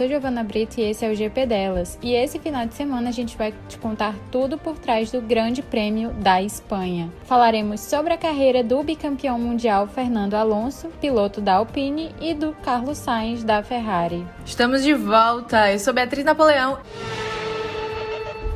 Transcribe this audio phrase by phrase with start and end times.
[0.00, 1.98] Sou Giovana Brito e esse é o GP delas.
[2.00, 5.60] E esse final de semana a gente vai te contar tudo por trás do Grande
[5.60, 7.12] Prêmio da Espanha.
[7.24, 12.96] Falaremos sobre a carreira do bicampeão mundial Fernando Alonso, piloto da Alpine, e do Carlos
[12.96, 14.26] Sainz da Ferrari.
[14.46, 15.70] Estamos de volta.
[15.70, 16.78] Eu sou Beatriz Napoleão.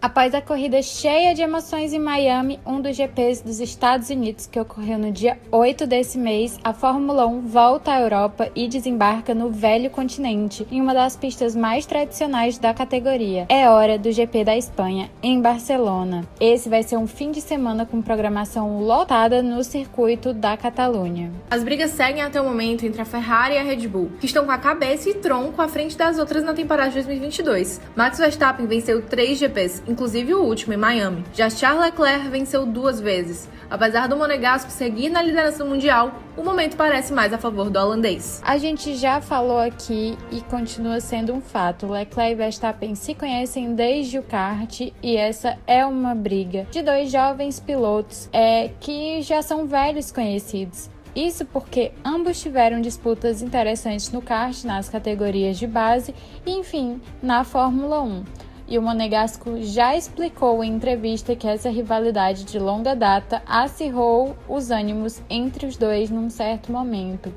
[0.04, 4.60] Após a corrida cheia de emoções em Miami, um dos GPs dos Estados Unidos que
[4.60, 9.48] ocorreu no dia 8 desse mês, a Fórmula 1 volta à Europa e desembarca no
[9.48, 13.46] velho continente, em uma das pistas mais tradicionais da categoria.
[13.48, 16.28] É hora do GP da Espanha, em Barcelona.
[16.39, 21.33] Esse vai ser um fim de semana com programação lotada no circuito da Catalunha.
[21.50, 24.44] As brigas seguem até o momento entre a Ferrari e a Red Bull, que estão
[24.44, 27.80] com a cabeça e tronco à frente das outras na temporada de 2022.
[27.96, 31.25] Max Verstappen venceu três GPs, inclusive o último em Miami.
[31.33, 33.48] Já Charles Leclerc venceu duas vezes.
[33.70, 38.42] Apesar do Monegasco seguir na liderança mundial, o momento parece mais a favor do holandês.
[38.45, 41.86] A gente já falou aqui e continua sendo um fato.
[41.86, 47.11] Leclerc e Verstappen se conhecem desde o kart e essa é uma briga de dois
[47.11, 50.91] jovens pilotos é, que já são velhos conhecidos.
[51.14, 56.12] Isso porque ambos tiveram disputas interessantes no kart, nas categorias de base
[56.45, 58.25] e, enfim, na Fórmula 1
[58.67, 64.70] e o Monegasco já explicou em entrevista que essa rivalidade de longa data acirrou os
[64.70, 67.33] ânimos entre os dois num certo momento.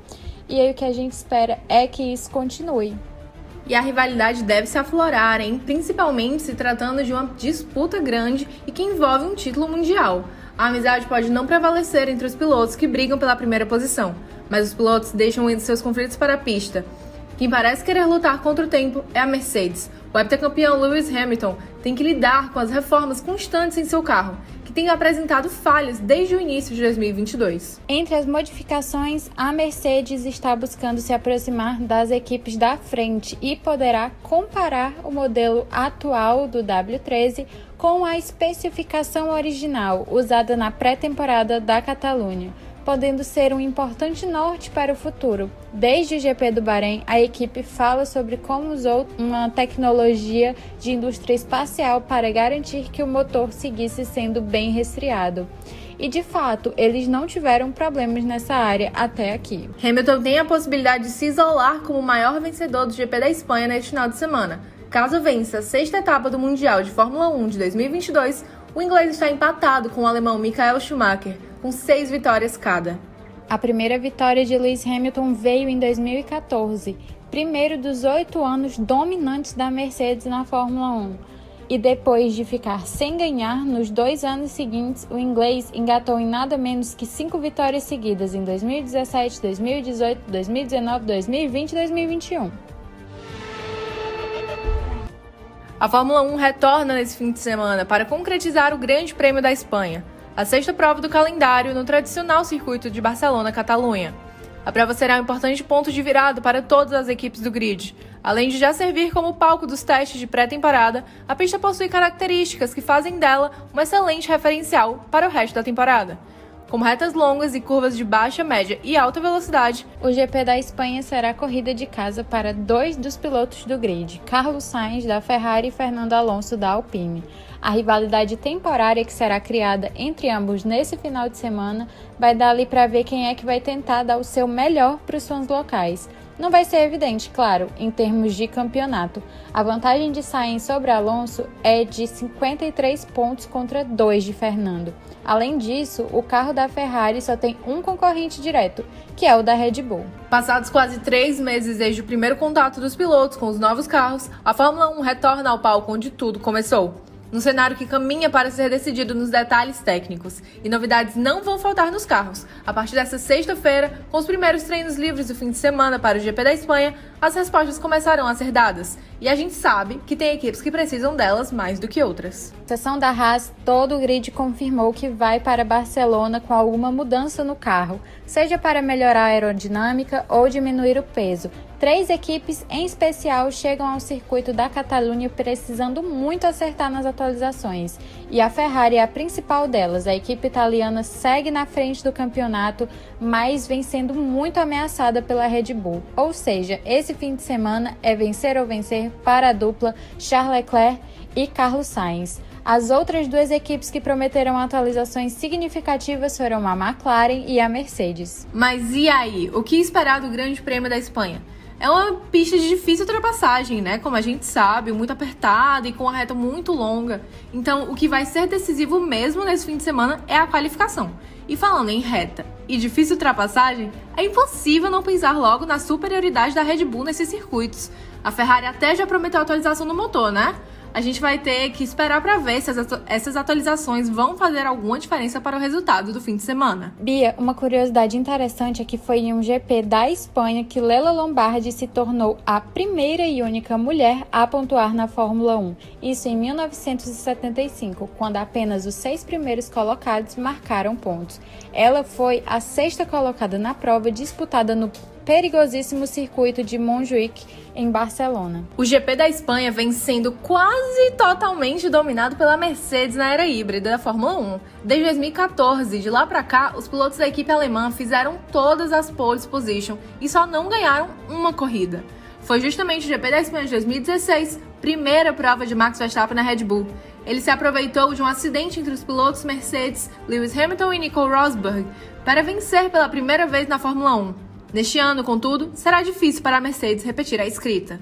[0.48, 2.96] E aí o que a gente espera é que isso continue.
[3.66, 5.60] E a rivalidade deve se aflorar, hein?
[5.62, 10.24] principalmente se tratando de uma disputa grande e que envolve um título mundial.
[10.56, 14.14] A amizade pode não prevalecer entre os pilotos que brigam pela primeira posição,
[14.48, 16.84] mas os pilotos deixam seus conflitos para a pista.
[17.38, 21.94] Quem parece querer lutar contra o tempo é a Mercedes, o heptacampeão Lewis Hamilton tem
[21.94, 26.40] que lidar com as reformas constantes em seu carro, que tem apresentado falhas desde o
[26.40, 27.80] início de 2022.
[27.88, 34.10] Entre as modificações, a Mercedes está buscando se aproximar das equipes da frente e poderá
[34.20, 42.52] comparar o modelo atual do W13 com a especificação original usada na pré-temporada da Catalunha
[42.88, 45.50] podendo ser um importante norte para o futuro.
[45.70, 51.34] Desde o GP do Bahrein, a equipe fala sobre como usou uma tecnologia de indústria
[51.34, 55.46] espacial para garantir que o motor seguisse sendo bem resfriado.
[55.98, 59.68] E de fato, eles não tiveram problemas nessa área até aqui.
[59.84, 63.68] Hamilton tem a possibilidade de se isolar como o maior vencedor do GP da Espanha
[63.68, 64.62] neste final de semana.
[64.88, 69.30] Caso vença a sexta etapa do Mundial de Fórmula 1 de 2022, o inglês está
[69.30, 72.98] empatado com o alemão Michael Schumacher, com seis vitórias cada.
[73.48, 76.96] A primeira vitória de Lewis Hamilton veio em 2014,
[77.30, 81.16] primeiro dos oito anos dominantes da Mercedes na Fórmula 1.
[81.70, 86.56] E depois de ficar sem ganhar nos dois anos seguintes, o inglês engatou em nada
[86.56, 92.50] menos que cinco vitórias seguidas em 2017, 2018, 2019, 2020 e 2021.
[95.80, 100.04] A Fórmula 1 retorna nesse fim de semana para concretizar o Grande Prêmio da Espanha
[100.38, 104.14] a sexta prova do calendário no tradicional circuito de Barcelona-Catalunha.
[104.64, 107.92] A prova será um importante ponto de virada para todas as equipes do grid.
[108.22, 112.80] Além de já servir como palco dos testes de pré-temporada, a pista possui características que
[112.80, 116.16] fazem dela um excelente referencial para o resto da temporada
[116.70, 119.86] como retas longas e curvas de baixa, média e alta velocidade.
[120.02, 124.64] O GP da Espanha será corrida de casa para dois dos pilotos do grid, Carlos
[124.64, 127.24] Sainz da Ferrari e Fernando Alonso da Alpine.
[127.60, 132.64] A rivalidade temporária que será criada entre ambos nesse final de semana vai dar ali
[132.64, 136.08] para ver quem é que vai tentar dar o seu melhor para os fãs locais.
[136.38, 139.20] Não vai ser evidente, claro, em termos de campeonato.
[139.52, 144.94] A vantagem de Sainz sobre Alonso é de 53 pontos contra 2 de Fernando.
[145.24, 148.84] Além disso, o carro da Ferrari só tem um concorrente direto,
[149.16, 150.06] que é o da Red Bull.
[150.30, 154.54] Passados quase três meses desde o primeiro contato dos pilotos com os novos carros, a
[154.54, 159.14] Fórmula 1 retorna ao palco onde tudo começou num cenário que caminha para ser decidido
[159.14, 160.42] nos detalhes técnicos.
[160.62, 162.46] E novidades não vão faltar nos carros.
[162.66, 166.20] A partir dessa sexta-feira, com os primeiros treinos livres do fim de semana para o
[166.20, 168.98] GP da Espanha, as respostas começarão a ser dadas.
[169.20, 172.54] E a gente sabe que tem equipes que precisam delas mais do que outras.
[172.66, 177.56] Sessão da Haas, todo o grid confirmou que vai para Barcelona com alguma mudança no
[177.56, 181.50] carro, seja para melhorar a aerodinâmica ou diminuir o peso.
[181.78, 187.96] Três equipes em especial chegam ao circuito da Catalunha precisando muito acertar nas atualizações.
[188.32, 190.08] E a Ferrari é a principal delas.
[190.08, 192.88] A equipe italiana segue na frente do campeonato,
[193.20, 196.02] mas vem sendo muito ameaçada pela Red Bull.
[196.16, 201.00] Ou seja, esse fim de semana é vencer ou vencer para a dupla Charles Leclerc
[201.36, 202.40] e Carlos Sainz.
[202.64, 208.48] As outras duas equipes que prometeram atualizações significativas foram a McLaren e a Mercedes.
[208.52, 209.48] Mas e aí?
[209.54, 211.40] O que esperar do Grande Prêmio da Espanha?
[211.80, 213.98] É uma pista de difícil ultrapassagem, né?
[213.98, 217.22] Como a gente sabe, muito apertada e com uma reta muito longa.
[217.54, 221.12] Então, o que vai ser decisivo mesmo nesse fim de semana é a qualificação.
[221.48, 226.62] E falando em reta e difícil ultrapassagem, é impossível não pensar logo na superioridade da
[226.62, 227.92] Red Bull nesses circuitos.
[228.24, 230.56] A Ferrari até já prometeu atualização no motor, né?
[230.92, 232.70] A gente vai ter que esperar para ver se
[233.06, 236.94] essas atualizações vão fazer alguma diferença para o resultado do fim de semana.
[237.00, 241.72] Bia, uma curiosidade interessante é que foi em um GP da Espanha que Lela Lombardi
[241.72, 245.76] se tornou a primeira e única mulher a pontuar na Fórmula 1.
[246.02, 251.40] Isso em 1975, quando apenas os seis primeiros colocados marcaram pontos.
[251.72, 254.90] Ela foi a sexta colocada na prova disputada no
[255.28, 257.44] perigosíssimo circuito de Montjuic,
[257.76, 258.64] em Barcelona.
[258.78, 263.98] O GP da Espanha vem sendo quase totalmente dominado pela Mercedes na era híbrida da
[263.98, 264.60] Fórmula 1.
[264.82, 269.38] Desde 2014, de lá para cá, os pilotos da equipe alemã fizeram todas as pole
[269.40, 272.02] position e só não ganharam uma corrida.
[272.40, 276.64] Foi justamente o GP da Espanha de 2016, primeira prova de Max Verstappen na Red
[276.64, 276.86] Bull.
[277.26, 281.86] Ele se aproveitou de um acidente entre os pilotos Mercedes, Lewis Hamilton e Nico Rosberg,
[282.24, 284.47] para vencer pela primeira vez na Fórmula 1.
[284.72, 287.98] Neste ano, contudo, será difícil para a Mercedes repetir a escrita.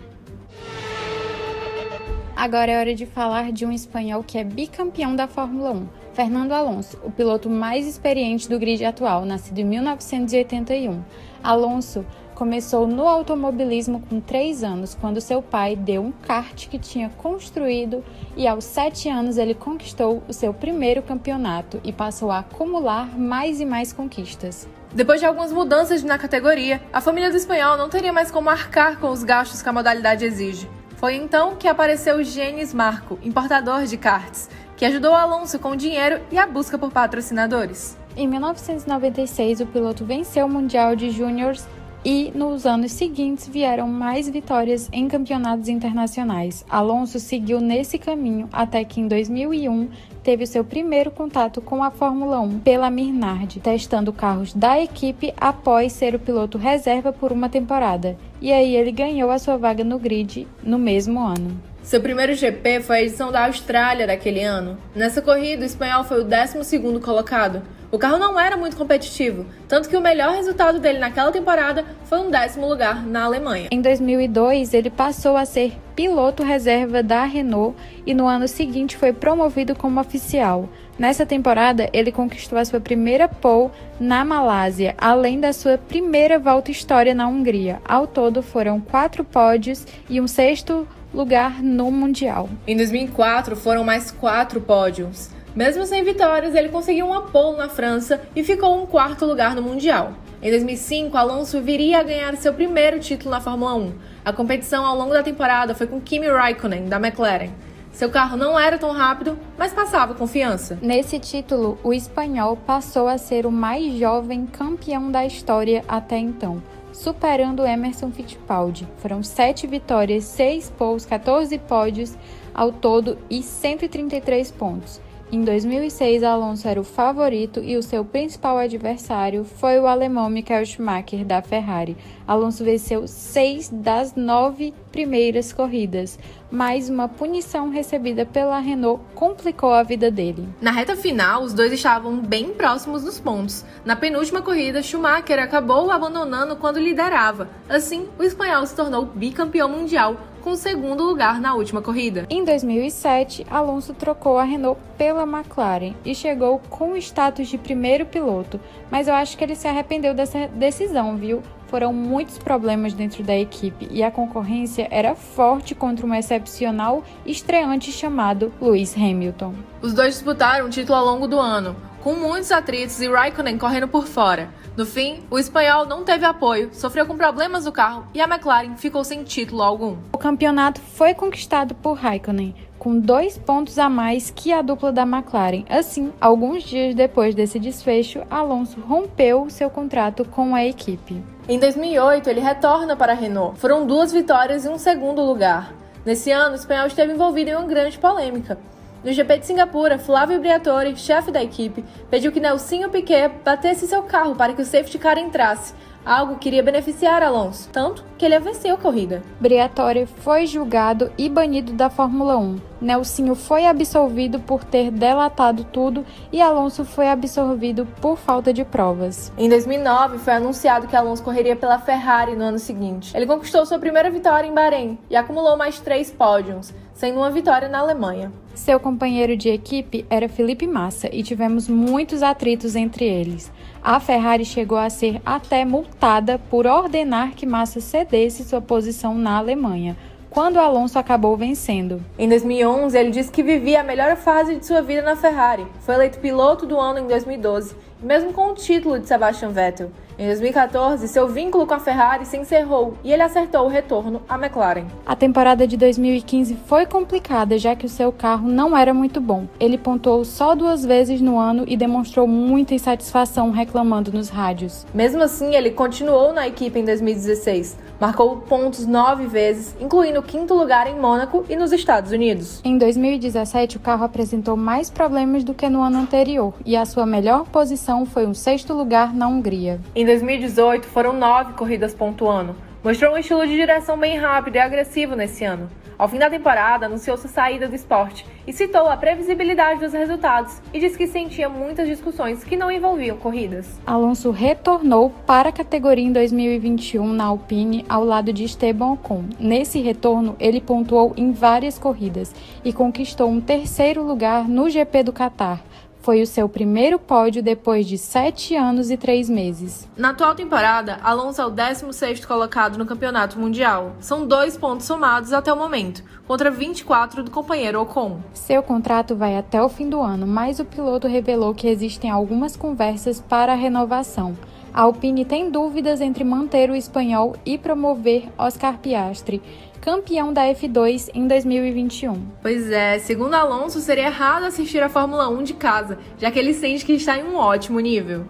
[2.35, 6.53] Agora é hora de falar de um espanhol que é bicampeão da Fórmula 1, Fernando
[6.53, 11.03] Alonso, o piloto mais experiente do grid atual, nascido em 1981.
[11.43, 12.05] Alonso
[12.35, 18.05] começou no automobilismo com 3 anos, quando seu pai deu um kart que tinha construído
[18.37, 23.61] e aos 7 anos ele conquistou o seu primeiro campeonato e passou a acumular mais
[23.61, 24.69] e mais conquistas.
[24.97, 28.99] Depois de algumas mudanças na categoria, a família do espanhol não teria mais como arcar
[28.99, 30.71] com os gastos que a modalidade exige.
[30.97, 36.23] Foi então que apareceu Genis Marco, importador de karts, que ajudou Alonso com o dinheiro
[36.33, 37.95] e a busca por patrocinadores.
[38.17, 41.67] Em 1996, o piloto venceu o Mundial de Júniors
[42.07, 46.65] e nos anos seguintes vieram mais vitórias em campeonatos internacionais.
[46.71, 49.89] Alonso seguiu nesse caminho até que em 2001
[50.23, 55.95] teve seu primeiro contato com a Fórmula 1 pela Minardi, testando carros da equipe após
[55.95, 58.17] ser o piloto reserva por uma temporada.
[58.41, 61.61] E aí ele ganhou a sua vaga no grid no mesmo ano.
[61.83, 64.79] Seu primeiro GP foi a edição da Austrália daquele ano.
[64.95, 67.63] Nessa corrida, o espanhol foi o 12 colocado.
[67.91, 72.19] O carro não era muito competitivo, tanto que o melhor resultado dele naquela temporada foi
[72.19, 73.69] um décimo lugar na Alemanha.
[73.71, 79.13] Em 2002, ele passou a ser piloto reserva da Renault e no ano seguinte foi
[79.13, 80.69] promovido como oficial.
[80.99, 86.71] Nessa temporada, ele conquistou a sua primeira pole na Malásia, além da sua primeira volta
[86.71, 87.81] história na Hungria.
[87.85, 92.49] Ao todo, foram quatro pódios e um sexto lugar no Mundial.
[92.67, 95.31] Em 2004, foram mais quatro pódios.
[95.57, 99.63] Mesmo sem vitórias, ele conseguiu um pole na França e ficou em quarto lugar no
[99.63, 100.13] Mundial.
[100.43, 103.93] Em 2005, Alonso viria a ganhar seu primeiro título na Fórmula 1.
[104.23, 107.49] A competição ao longo da temporada foi com Kimi Raikkonen, da McLaren.
[107.91, 110.79] Seu carro não era tão rápido, mas passava confiança.
[110.83, 116.63] Nesse título, o espanhol passou a ser o mais jovem campeão da história até então,
[116.93, 118.87] superando Emerson Fittipaldi.
[118.99, 122.15] Foram sete vitórias, seis poles, 14 pódios
[122.53, 125.06] ao todo e 133 pontos.
[125.31, 130.65] Em 2006, Alonso era o favorito e o seu principal adversário foi o alemão Michael
[130.65, 131.97] Schumacher da Ferrari.
[132.29, 136.17] Alonso venceu seis das nove primeiras corridas,
[136.49, 140.49] mas uma punição recebida pela Renault complicou a vida dele.
[140.61, 143.65] Na reta final, os dois estavam bem próximos nos pontos.
[143.85, 147.49] Na penúltima corrida, Schumacher acabou abandonando quando liderava.
[147.69, 150.17] Assim, o espanhol se tornou bicampeão mundial
[150.47, 152.25] com o segundo lugar na última corrida.
[152.31, 158.07] Em 2007, Alonso trocou a Renault pela McLaren e chegou com o status de primeiro
[158.07, 161.43] piloto, mas eu acho que ele se arrependeu dessa decisão, viu?
[161.67, 167.91] Foram muitos problemas dentro da equipe e a concorrência era forte contra um excepcional estreante
[167.91, 169.53] chamado Lewis Hamilton.
[169.83, 171.75] Os dois disputaram o título ao longo do ano,
[172.05, 174.49] com muitos atritos e Raikkonen correndo por fora.
[174.77, 178.77] No fim, o espanhol não teve apoio, sofreu com problemas no carro e a McLaren
[178.77, 179.97] ficou sem título algum.
[180.13, 185.05] O campeonato foi conquistado por Raikkonen, com dois pontos a mais que a dupla da
[185.05, 185.65] McLaren.
[185.71, 191.25] Assim, alguns dias depois desse desfecho, Alonso rompeu seu contrato com a equipe.
[191.49, 193.59] Em 2008, ele retorna para a Renault.
[193.59, 195.73] Foram duas vitórias e um segundo lugar.
[196.05, 198.59] Nesse ano, o espanhol esteve envolvido em uma grande polêmica.
[199.07, 204.03] No GP de Singapura, Flávio Briatore, chefe da equipe, pediu que Nelsinho Piquet batesse seu
[204.03, 208.37] carro para que o safety car entrasse, algo que iria beneficiar Alonso, tanto que ele
[208.41, 209.23] venceu a corrida.
[209.41, 212.61] Briatore foi julgado e banido da Fórmula 1.
[212.81, 219.33] Nelsinho foi absolvido por ter delatado tudo e Alonso foi absolvido por falta de provas.
[219.39, 223.17] Em 2009, foi anunciado que Alonso correria pela Ferrari no ano seguinte.
[223.17, 227.69] Ele conquistou sua primeira vitória em Bahrein e acumulou mais três pódios, sendo uma vitória
[227.69, 228.33] na Alemanha.
[228.55, 233.53] Seu companheiro de equipe era Felipe Massa e tivemos muitos atritos entre eles.
[233.83, 239.37] A Ferrari chegou a ser até multada por ordenar que Massa cedesse sua posição na
[239.37, 239.95] Alemanha
[240.37, 242.03] quando Alonso acabou vencendo.
[242.19, 245.67] Em 2011, ele disse que vivia a melhor fase de sua vida na Ferrari.
[245.81, 249.91] Foi eleito piloto do ano em 2012, mesmo com o título de Sebastian Vettel.
[250.19, 254.35] Em 2014, seu vínculo com a Ferrari se encerrou e ele acertou o retorno à
[254.35, 254.85] McLaren.
[255.07, 259.47] A temporada de 2015 foi complicada, já que o seu carro não era muito bom.
[259.59, 264.87] Ele pontuou só duas vezes no ano e demonstrou muita insatisfação reclamando nos rádios.
[264.93, 267.86] Mesmo assim, ele continuou na equipe em 2016.
[267.99, 272.61] Marcou pontos nove vezes, incluindo o quinto lugar em Mônaco e nos Estados Unidos.
[272.63, 277.07] Em 2017, o carro apresentou mais problemas do que no ano anterior e a sua
[277.07, 279.81] melhor posição foi um sexto lugar na Hungria.
[279.95, 282.55] Em 2018, foram nove corridas pontuando.
[282.85, 285.69] Mostrou um estilo de direção bem rápido e agressivo nesse ano.
[285.99, 290.61] Ao fim da temporada, anunciou sua saída do esporte e citou a previsibilidade dos resultados
[290.73, 293.81] e disse que sentia muitas discussões que não envolviam corridas.
[293.87, 299.25] Alonso retornou para a categoria em 2021 na Alpine ao lado de Esteban Ocon.
[299.41, 305.13] Nesse retorno, ele pontuou em várias corridas e conquistou um terceiro lugar no GP do
[305.15, 305.63] Catar
[306.07, 309.89] foi o seu primeiro pódio depois de sete anos e três meses.
[309.97, 313.97] Na atual temporada, Alonso é o 16º colocado no campeonato mundial.
[313.99, 318.21] São dois pontos somados até o momento, contra 24 do companheiro Ocon.
[318.33, 322.57] Seu contrato vai até o fim do ano, mas o piloto revelou que existem algumas
[322.57, 324.37] conversas para a renovação.
[324.77, 329.41] A Alpine tem dúvidas entre manter o espanhol e promover Oscar Piastri,
[329.81, 332.23] campeão da F2 em 2021.
[332.43, 336.53] Pois é, segundo Alonso, seria errado assistir a Fórmula 1 de casa, já que ele
[336.53, 338.27] sente que está em um ótimo nível.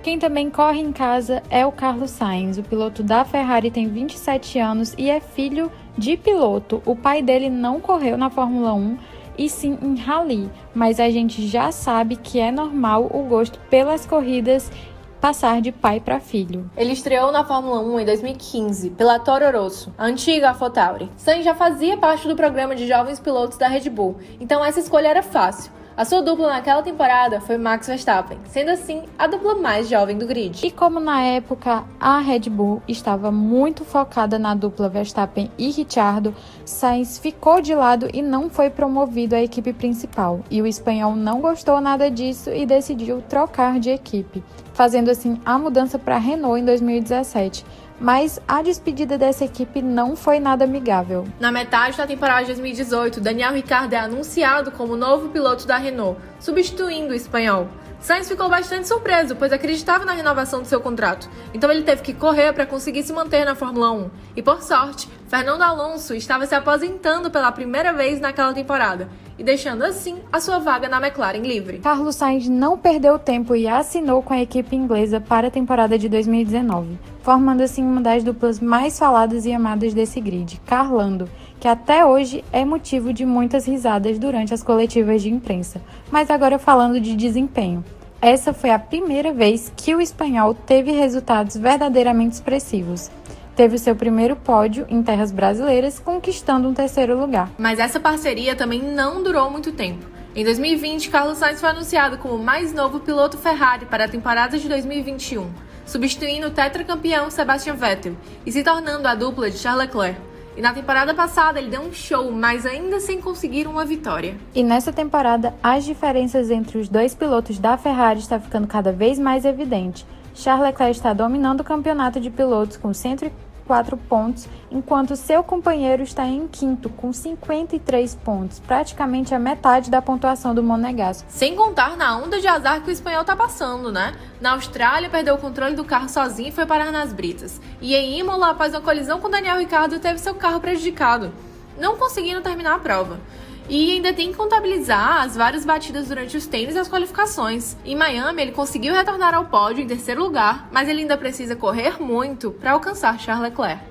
[0.00, 2.56] Quem também corre em casa é o Carlos Sainz.
[2.56, 6.80] O piloto da Ferrari tem 27 anos e é filho de piloto.
[6.86, 8.96] O pai dele não correu na Fórmula 1
[9.38, 14.06] e sim em rally, mas a gente já sabe que é normal o gosto pelas
[14.06, 14.70] corridas
[15.20, 16.70] passar de pai para filho.
[16.76, 21.10] Ele estreou na Fórmula 1 em 2015 pela Toro Rosso, a antiga AlphaTauri.
[21.16, 25.08] Sainz já fazia parte do programa de jovens pilotos da Red Bull, então essa escolha
[25.08, 25.72] era fácil.
[25.96, 30.26] A sua dupla naquela temporada foi Max Verstappen, sendo assim a dupla mais jovem do
[30.26, 30.66] grid.
[30.66, 36.34] E como na época a Red Bull estava muito focada na dupla Verstappen e Ricciardo,
[36.66, 40.40] Sainz ficou de lado e não foi promovido à equipe principal.
[40.50, 45.58] E o espanhol não gostou nada disso e decidiu trocar de equipe, fazendo assim a
[45.58, 47.64] mudança para Renault em 2017
[48.00, 51.26] mas a despedida dessa equipe não foi nada amigável.
[51.40, 56.20] Na metade da temporada de 2018, Daniel Ricciardo é anunciado como novo piloto da Renault,
[56.38, 57.68] substituindo o espanhol.
[57.98, 62.14] Sainz ficou bastante surpreso, pois acreditava na renovação do seu contrato, então ele teve que
[62.14, 64.10] correr para conseguir se manter na Fórmula 1.
[64.36, 69.82] E por sorte, Fernando Alonso estava se aposentando pela primeira vez naquela temporada e deixando
[69.82, 71.78] assim a sua vaga na McLaren livre.
[71.78, 76.08] Carlos Sainz não perdeu tempo e assinou com a equipe inglesa para a temporada de
[76.08, 81.28] 2019, formando assim uma das duplas mais faladas e amadas desse grid, Carlando
[81.58, 85.80] que até hoje é motivo de muitas risadas durante as coletivas de imprensa.
[86.10, 87.84] Mas agora falando de desempenho.
[88.20, 93.10] Essa foi a primeira vez que o espanhol teve resultados verdadeiramente expressivos.
[93.56, 97.50] Teve o seu primeiro pódio em terras brasileiras, conquistando um terceiro lugar.
[97.56, 100.04] Mas essa parceria também não durou muito tempo.
[100.34, 104.58] Em 2020, Carlos Sainz foi anunciado como o mais novo piloto Ferrari para a temporada
[104.58, 105.48] de 2021,
[105.86, 110.20] substituindo o tetracampeão Sebastian Vettel e se tornando a dupla de Charles Leclerc.
[110.54, 114.36] E na temporada passada ele deu um show, mas ainda sem conseguir uma vitória.
[114.54, 119.18] E nessa temporada, as diferenças entre os dois pilotos da Ferrari está ficando cada vez
[119.18, 120.04] mais evidente.
[120.34, 123.45] Charles Leclerc está dominando o campeonato de pilotos com 104
[123.96, 130.54] pontos, enquanto seu companheiro está em quinto com 53 pontos, praticamente a metade da pontuação
[130.54, 131.26] do Monegasco.
[131.28, 134.14] Sem contar na onda de azar que o espanhol está passando, né?
[134.40, 137.60] Na Austrália, perdeu o controle do carro sozinho e foi parar nas britas.
[137.80, 141.32] E em Imola, após uma colisão com Daniel Ricciardo, teve seu carro prejudicado,
[141.78, 143.18] não conseguindo terminar a prova.
[143.68, 147.76] E ainda tem que contabilizar as várias batidas durante os tênis e as qualificações.
[147.84, 152.00] Em Miami, ele conseguiu retornar ao pódio em terceiro lugar, mas ele ainda precisa correr
[152.00, 153.82] muito para alcançar Charles Leclerc.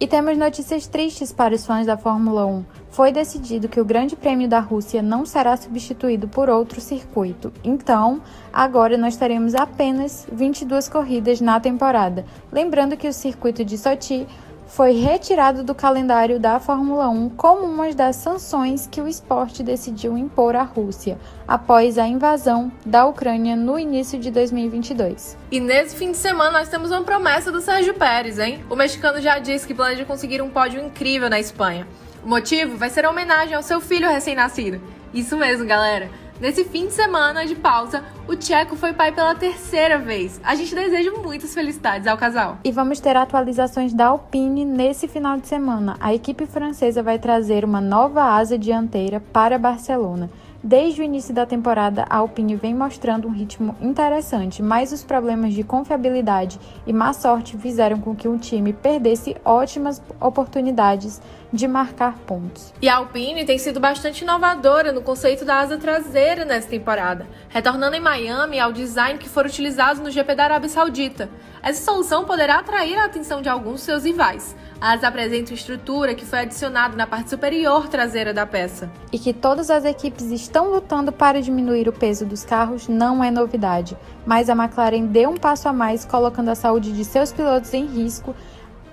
[0.00, 4.14] E temos notícias tristes para os fãs da Fórmula 1 foi decidido que o Grande
[4.14, 7.50] Prêmio da Rússia não será substituído por outro circuito.
[7.64, 8.20] Então,
[8.52, 12.26] agora nós teremos apenas 22 corridas na temporada.
[12.52, 14.26] Lembrando que o circuito de Sochi
[14.72, 20.16] foi retirado do calendário da Fórmula 1 como uma das sanções que o esporte decidiu
[20.16, 25.36] impor à Rússia após a invasão da Ucrânia no início de 2022.
[25.50, 28.64] E nesse fim de semana nós temos uma promessa do Sérgio Pérez, hein?
[28.70, 31.86] O mexicano já disse que planeja conseguir um pódio incrível na Espanha.
[32.24, 34.80] O motivo vai ser a homenagem ao seu filho recém-nascido.
[35.12, 36.08] Isso mesmo, galera.
[36.40, 40.40] Nesse fim de semana de pausa, o Tcheco foi pai pela terceira vez.
[40.42, 42.58] A gente deseja muitas felicidades ao casal.
[42.64, 45.96] E vamos ter atualizações da Alpine nesse final de semana.
[46.00, 50.28] A equipe francesa vai trazer uma nova asa dianteira para Barcelona.
[50.64, 55.54] Desde o início da temporada, a Alpine vem mostrando um ritmo interessante, mas os problemas
[55.54, 61.20] de confiabilidade e má sorte fizeram com que o time perdesse ótimas oportunidades
[61.52, 62.72] de marcar pontos.
[62.80, 67.94] E a Alpine tem sido bastante inovadora no conceito da asa traseira nessa temporada, retornando
[67.94, 71.28] em Miami ao design que for utilizado no GP da Arábia Saudita.
[71.62, 76.24] Essa solução poderá atrair a atenção de alguns de seus rivais, as apresentam estrutura que
[76.24, 78.90] foi adicionada na parte superior traseira da peça.
[79.12, 83.30] E que todas as equipes estão lutando para diminuir o peso dos carros não é
[83.30, 87.72] novidade, mas a McLaren deu um passo a mais, colocando a saúde de seus pilotos
[87.72, 88.34] em risco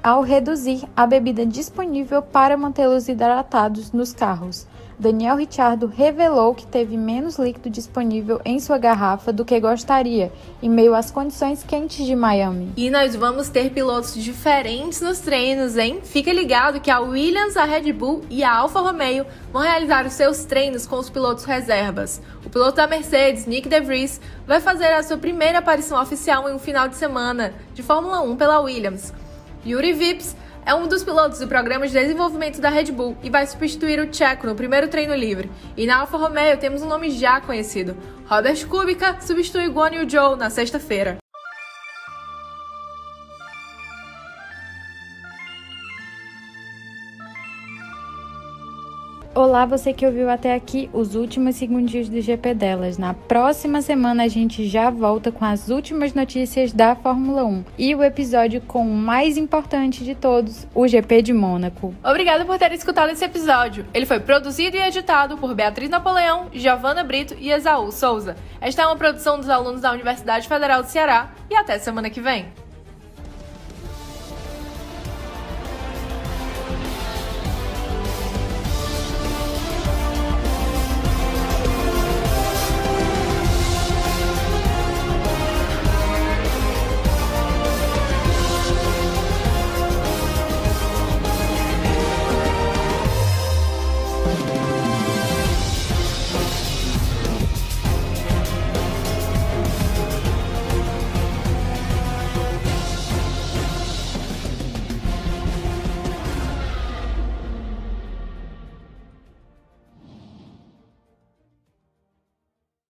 [0.03, 4.67] ao reduzir a bebida disponível para mantê-los hidratados nos carros.
[4.99, 10.29] Daniel Ricciardo revelou que teve menos líquido disponível em sua garrafa do que gostaria,
[10.61, 12.73] em meio às condições quentes de Miami.
[12.75, 16.01] E nós vamos ter pilotos diferentes nos treinos, hein?
[16.03, 20.11] Fica ligado que a Williams, a Red Bull e a Alfa Romeo vão realizar os
[20.11, 22.21] seus treinos com os pilotos reservas.
[22.45, 26.53] O piloto da Mercedes, Nick De Vries, vai fazer a sua primeira aparição oficial em
[26.53, 29.13] um final de semana de Fórmula 1 pela Williams.
[29.65, 30.35] Yuri Vips
[30.65, 34.13] é um dos pilotos do programa de desenvolvimento da Red Bull e vai substituir o
[34.13, 35.49] Checo no primeiro treino livre.
[35.75, 37.97] E na Alfa Romeo temos um nome já conhecido.
[38.25, 41.17] Robert Kubica substitui Guan Yu Zhou na sexta-feira.
[49.39, 52.97] Olá, você que ouviu até aqui os últimos segundinhos do GP delas.
[52.97, 57.95] Na próxima semana a gente já volta com as últimas notícias da Fórmula 1 e
[57.95, 61.95] o episódio com o mais importante de todos, o GP de Mônaco.
[62.03, 63.85] Obrigada por ter escutado esse episódio.
[63.93, 68.35] Ele foi produzido e editado por Beatriz Napoleão, Giovana Brito e Esaú Souza.
[68.59, 72.19] Esta é uma produção dos alunos da Universidade Federal do Ceará e até semana que
[72.19, 72.45] vem.